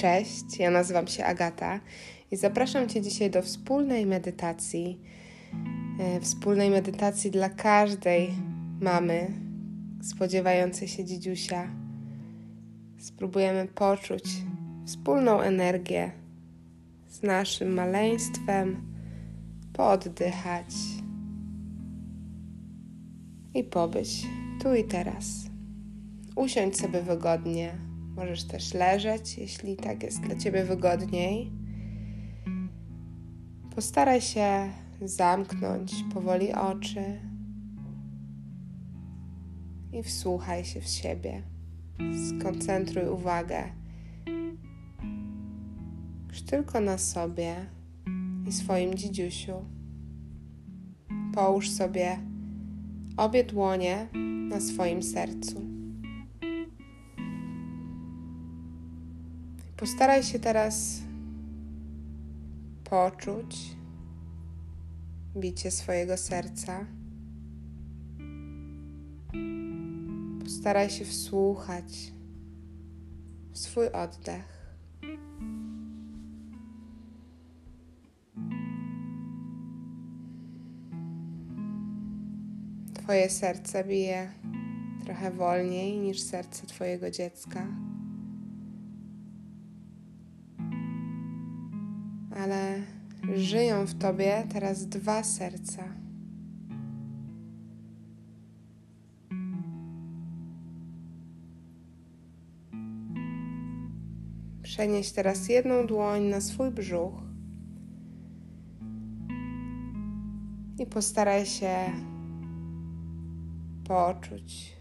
Cześć, 0.00 0.58
ja 0.58 0.70
nazywam 0.70 1.06
się 1.06 1.24
Agata 1.24 1.80
i 2.30 2.36
zapraszam 2.36 2.88
Cię 2.88 3.02
dzisiaj 3.02 3.30
do 3.30 3.42
wspólnej 3.42 4.06
medytacji. 4.06 5.00
E, 5.98 6.20
wspólnej 6.20 6.70
medytacji 6.70 7.30
dla 7.30 7.48
każdej 7.48 8.30
mamy 8.80 9.30
spodziewającej 10.02 10.88
się 10.88 11.04
dzidziusia. 11.04 11.68
Spróbujemy 12.98 13.68
poczuć 13.74 14.24
wspólną 14.86 15.40
energię 15.40 16.12
z 17.08 17.22
naszym 17.22 17.74
maleństwem, 17.74 18.92
poddychać 19.72 20.74
i 23.54 23.64
pobyć 23.64 24.26
tu 24.62 24.74
i 24.74 24.84
teraz. 24.84 25.26
Usiądź 26.36 26.78
sobie 26.78 27.02
wygodnie. 27.02 27.89
Możesz 28.16 28.44
też 28.44 28.74
leżeć, 28.74 29.38
jeśli 29.38 29.76
tak 29.76 30.02
jest 30.02 30.20
dla 30.20 30.36
ciebie 30.36 30.64
wygodniej. 30.64 31.52
Postaraj 33.74 34.20
się 34.20 34.70
zamknąć 35.02 36.04
powoli 36.14 36.52
oczy 36.52 37.20
i 39.92 40.02
wsłuchaj 40.02 40.64
się 40.64 40.80
w 40.80 40.86
siebie. 40.86 41.42
Skoncentruj 42.28 43.08
uwagę 43.08 43.64
już 46.28 46.42
tylko 46.42 46.80
na 46.80 46.98
sobie 46.98 47.66
i 48.48 48.52
swoim 48.52 48.94
dzidziusiu. 48.94 49.54
Połóż 51.34 51.70
sobie 51.70 52.18
obie 53.16 53.44
dłonie 53.44 54.08
na 54.48 54.60
swoim 54.60 55.02
sercu. 55.02 55.79
Postaraj 59.80 60.22
się 60.22 60.38
teraz 60.38 61.00
poczuć 62.84 63.76
bicie 65.36 65.70
swojego 65.70 66.16
serca. 66.16 66.86
Postaraj 70.42 70.90
się 70.90 71.04
wsłuchać 71.04 72.12
w 73.52 73.58
swój 73.58 73.86
oddech. 73.88 74.76
Twoje 82.94 83.30
serce 83.30 83.84
bije 83.84 84.32
trochę 85.04 85.30
wolniej 85.30 85.98
niż 85.98 86.20
serce 86.20 86.66
Twojego 86.66 87.10
dziecka. 87.10 87.89
Żyją 93.50 93.86
w 93.86 93.94
Tobie 93.94 94.46
teraz 94.52 94.86
dwa 94.86 95.22
serca. 95.24 95.84
Przenieś 104.62 105.12
teraz 105.12 105.48
jedną 105.48 105.86
dłoń 105.86 106.22
na 106.22 106.40
swój 106.40 106.70
brzuch 106.70 107.14
i 110.78 110.86
postaraj 110.86 111.46
się 111.46 111.74
poczuć 113.84 114.76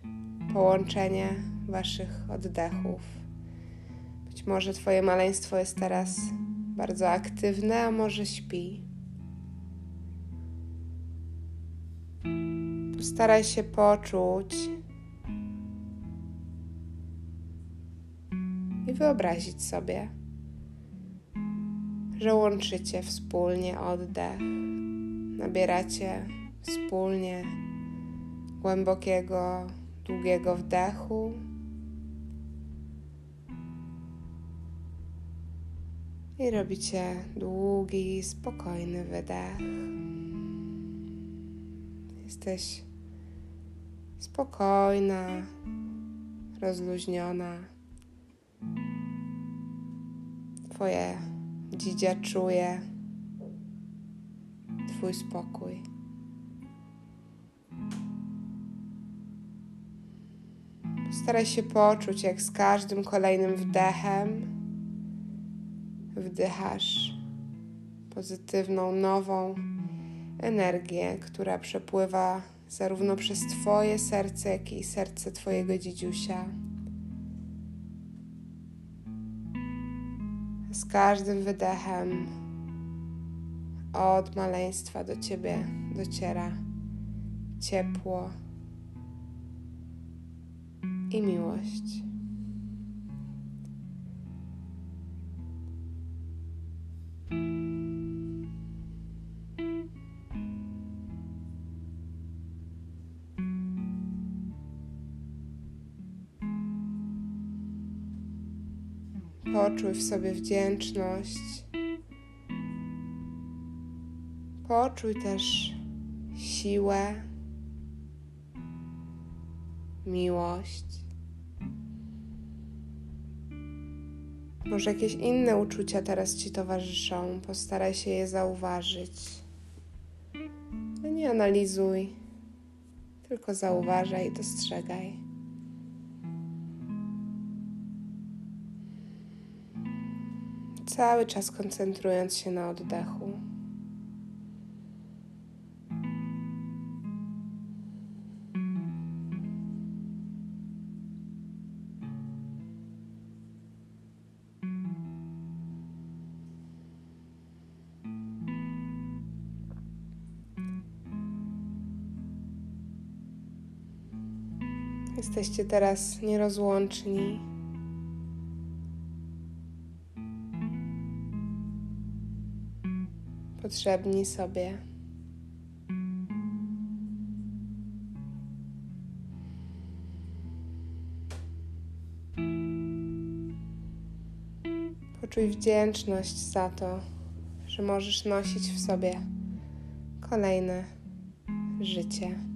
połączenie 0.54 1.30
Waszych 1.67 2.31
oddechów. 2.31 3.02
Być 4.30 4.45
może 4.45 4.73
Twoje 4.73 5.02
maleństwo 5.02 5.58
jest 5.58 5.80
teraz 5.80 6.20
bardzo 6.80 7.10
aktywne, 7.10 7.84
a 7.84 7.92
może 7.92 8.26
śpi. 8.26 8.84
Postaraj 12.98 13.44
się 13.44 13.64
poczuć 13.64 14.56
i 18.88 18.94
wyobrazić 18.94 19.64
sobie, 19.64 20.10
że 22.18 22.36
łączycie 22.36 23.04
wspólnie 23.04 23.80
oddech, 23.80 24.39
nabieracie 25.38 26.28
wspólnie 26.62 27.44
głębokiego, 28.62 29.68
długiego 30.04 30.56
wdechu. 30.56 31.34
I 36.39 36.52
robicie 36.52 37.16
długi, 37.36 38.23
spokojny 38.23 39.04
wydech. 39.04 39.58
Jesteś 42.23 42.83
spokojna, 44.20 45.27
rozluźniona. 46.61 47.54
Twoje 50.70 51.17
dzidzia 51.72 52.16
czuje 52.16 52.82
Twój 54.88 55.14
spokój. 55.14 55.83
Staraj 61.23 61.45
się 61.45 61.64
poczuć, 61.64 62.23
jak 62.23 62.42
z 62.42 62.52
każdym 62.52 63.04
kolejnym 63.04 63.56
wdechem 63.56 64.58
wdychasz 66.15 67.14
pozytywną, 68.09 68.92
nową 68.92 69.55
energię, 70.39 71.17
która 71.21 71.59
przepływa 71.59 72.42
zarówno 72.70 73.15
przez 73.15 73.39
Twoje 73.47 73.99
serce, 73.99 74.49
jak 74.49 74.73
i 74.73 74.83
serce 74.83 75.31
Twojego 75.31 75.77
dzidziusia. 75.77 76.45
Z 80.71 80.86
każdym 80.86 81.43
wydechem 81.43 82.27
od 83.93 84.36
maleństwa 84.36 85.03
do 85.03 85.17
Ciebie 85.17 85.67
dociera 85.95 86.52
ciepło 87.59 88.30
i 91.11 91.21
miłość. 91.21 92.03
Poczuj 109.54 109.92
w 109.92 110.04
sobie 110.04 110.33
wdzięczność. 110.33 111.65
Poczuj 114.67 115.15
też 115.23 115.73
siłę, 116.37 117.23
miłość. 120.05 120.86
Może 124.65 124.93
jakieś 124.93 125.14
inne 125.14 125.58
uczucia 125.58 126.02
teraz 126.02 126.36
Ci 126.36 126.52
towarzyszą, 126.52 127.39
postaraj 127.48 127.93
się 127.93 128.09
je 128.09 128.27
zauważyć. 128.27 129.42
Nie 131.12 131.31
analizuj, 131.31 132.13
tylko 133.30 133.56
zauważaj 133.56 134.27
i 134.27 134.31
dostrzegaj. 134.31 135.28
Cały 141.00 141.25
czas 141.25 141.51
koncentrując 141.51 142.38
się 142.38 142.51
na 142.51 142.69
oddechu. 142.69 143.31
Jesteście 165.18 165.66
teraz 165.66 166.22
nierozłączni. 166.22 167.49
Potrzebni 173.61 174.25
sobie. 174.25 174.77
Poczuj 185.21 185.47
wdzięczność 185.47 186.38
za 186.38 186.69
to, 186.69 187.00
że 187.67 187.83
możesz 187.83 188.25
nosić 188.25 188.63
w 188.63 188.79
sobie 188.79 189.19
kolejne 190.29 190.83
życie. 191.81 192.49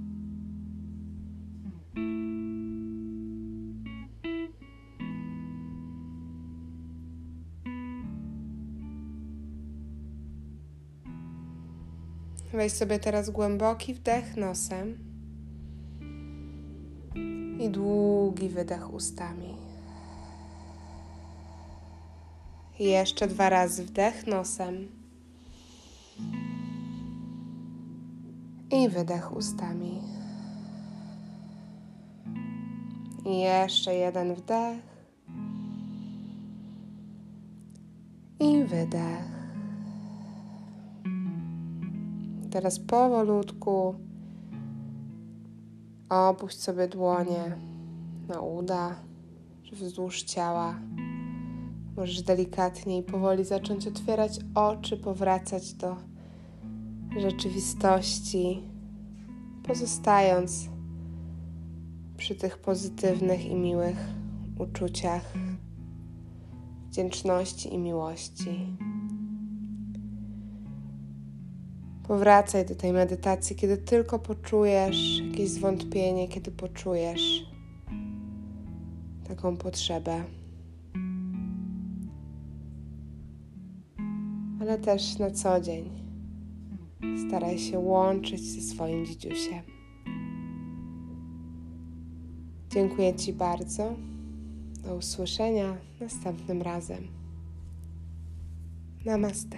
Weź 12.53 12.73
sobie 12.73 12.99
teraz 12.99 13.29
głęboki 13.29 13.93
wdech 13.93 14.37
nosem 14.37 14.97
i 17.59 17.69
długi 17.69 18.49
wydech 18.49 18.93
ustami. 18.93 19.57
Jeszcze 22.79 23.27
dwa 23.27 23.49
razy 23.49 23.85
wdech 23.85 24.27
nosem 24.27 24.87
i 28.71 28.89
wydech 28.89 29.35
ustami. 29.35 30.01
I 33.25 33.39
jeszcze 33.39 33.95
jeden 33.95 34.35
wdech 34.35 34.79
i 38.39 38.63
wydech. 38.63 39.32
Teraz 42.53 42.79
powolutku 42.79 43.95
opuść 46.09 46.61
sobie 46.61 46.87
dłonie 46.87 47.57
na 48.27 48.41
uda, 48.41 48.95
wzdłuż 49.71 50.23
ciała. 50.23 50.79
Możesz 51.97 52.21
delikatnie 52.21 52.97
i 52.97 53.03
powoli 53.03 53.45
zacząć 53.45 53.87
otwierać 53.87 54.39
oczy, 54.55 54.97
powracać 54.97 55.73
do 55.73 55.95
rzeczywistości, 57.19 58.63
pozostając 59.63 60.69
przy 62.17 62.35
tych 62.35 62.57
pozytywnych 62.57 63.45
i 63.45 63.55
miłych 63.55 63.97
uczuciach 64.59 65.33
wdzięczności 66.89 67.73
i 67.73 67.77
miłości. 67.77 68.77
Powracaj 72.07 72.65
do 72.65 72.75
tej 72.75 72.93
medytacji, 72.93 73.55
kiedy 73.55 73.77
tylko 73.77 74.19
poczujesz 74.19 75.19
jakieś 75.19 75.49
zwątpienie, 75.49 76.27
kiedy 76.27 76.51
poczujesz 76.51 77.45
taką 79.27 79.57
potrzebę. 79.57 80.23
Ale 84.61 84.77
też 84.77 85.19
na 85.19 85.31
co 85.31 85.61
dzień 85.61 85.89
staraj 87.27 87.59
się 87.59 87.79
łączyć 87.79 88.41
ze 88.41 88.61
swoim 88.61 89.05
dzidziusiem. 89.05 89.61
Dziękuję 92.69 93.15
Ci 93.15 93.33
bardzo. 93.33 93.95
Do 94.83 94.95
usłyszenia 94.95 95.77
następnym 95.99 96.61
razem. 96.61 97.07
Namaste. 99.05 99.57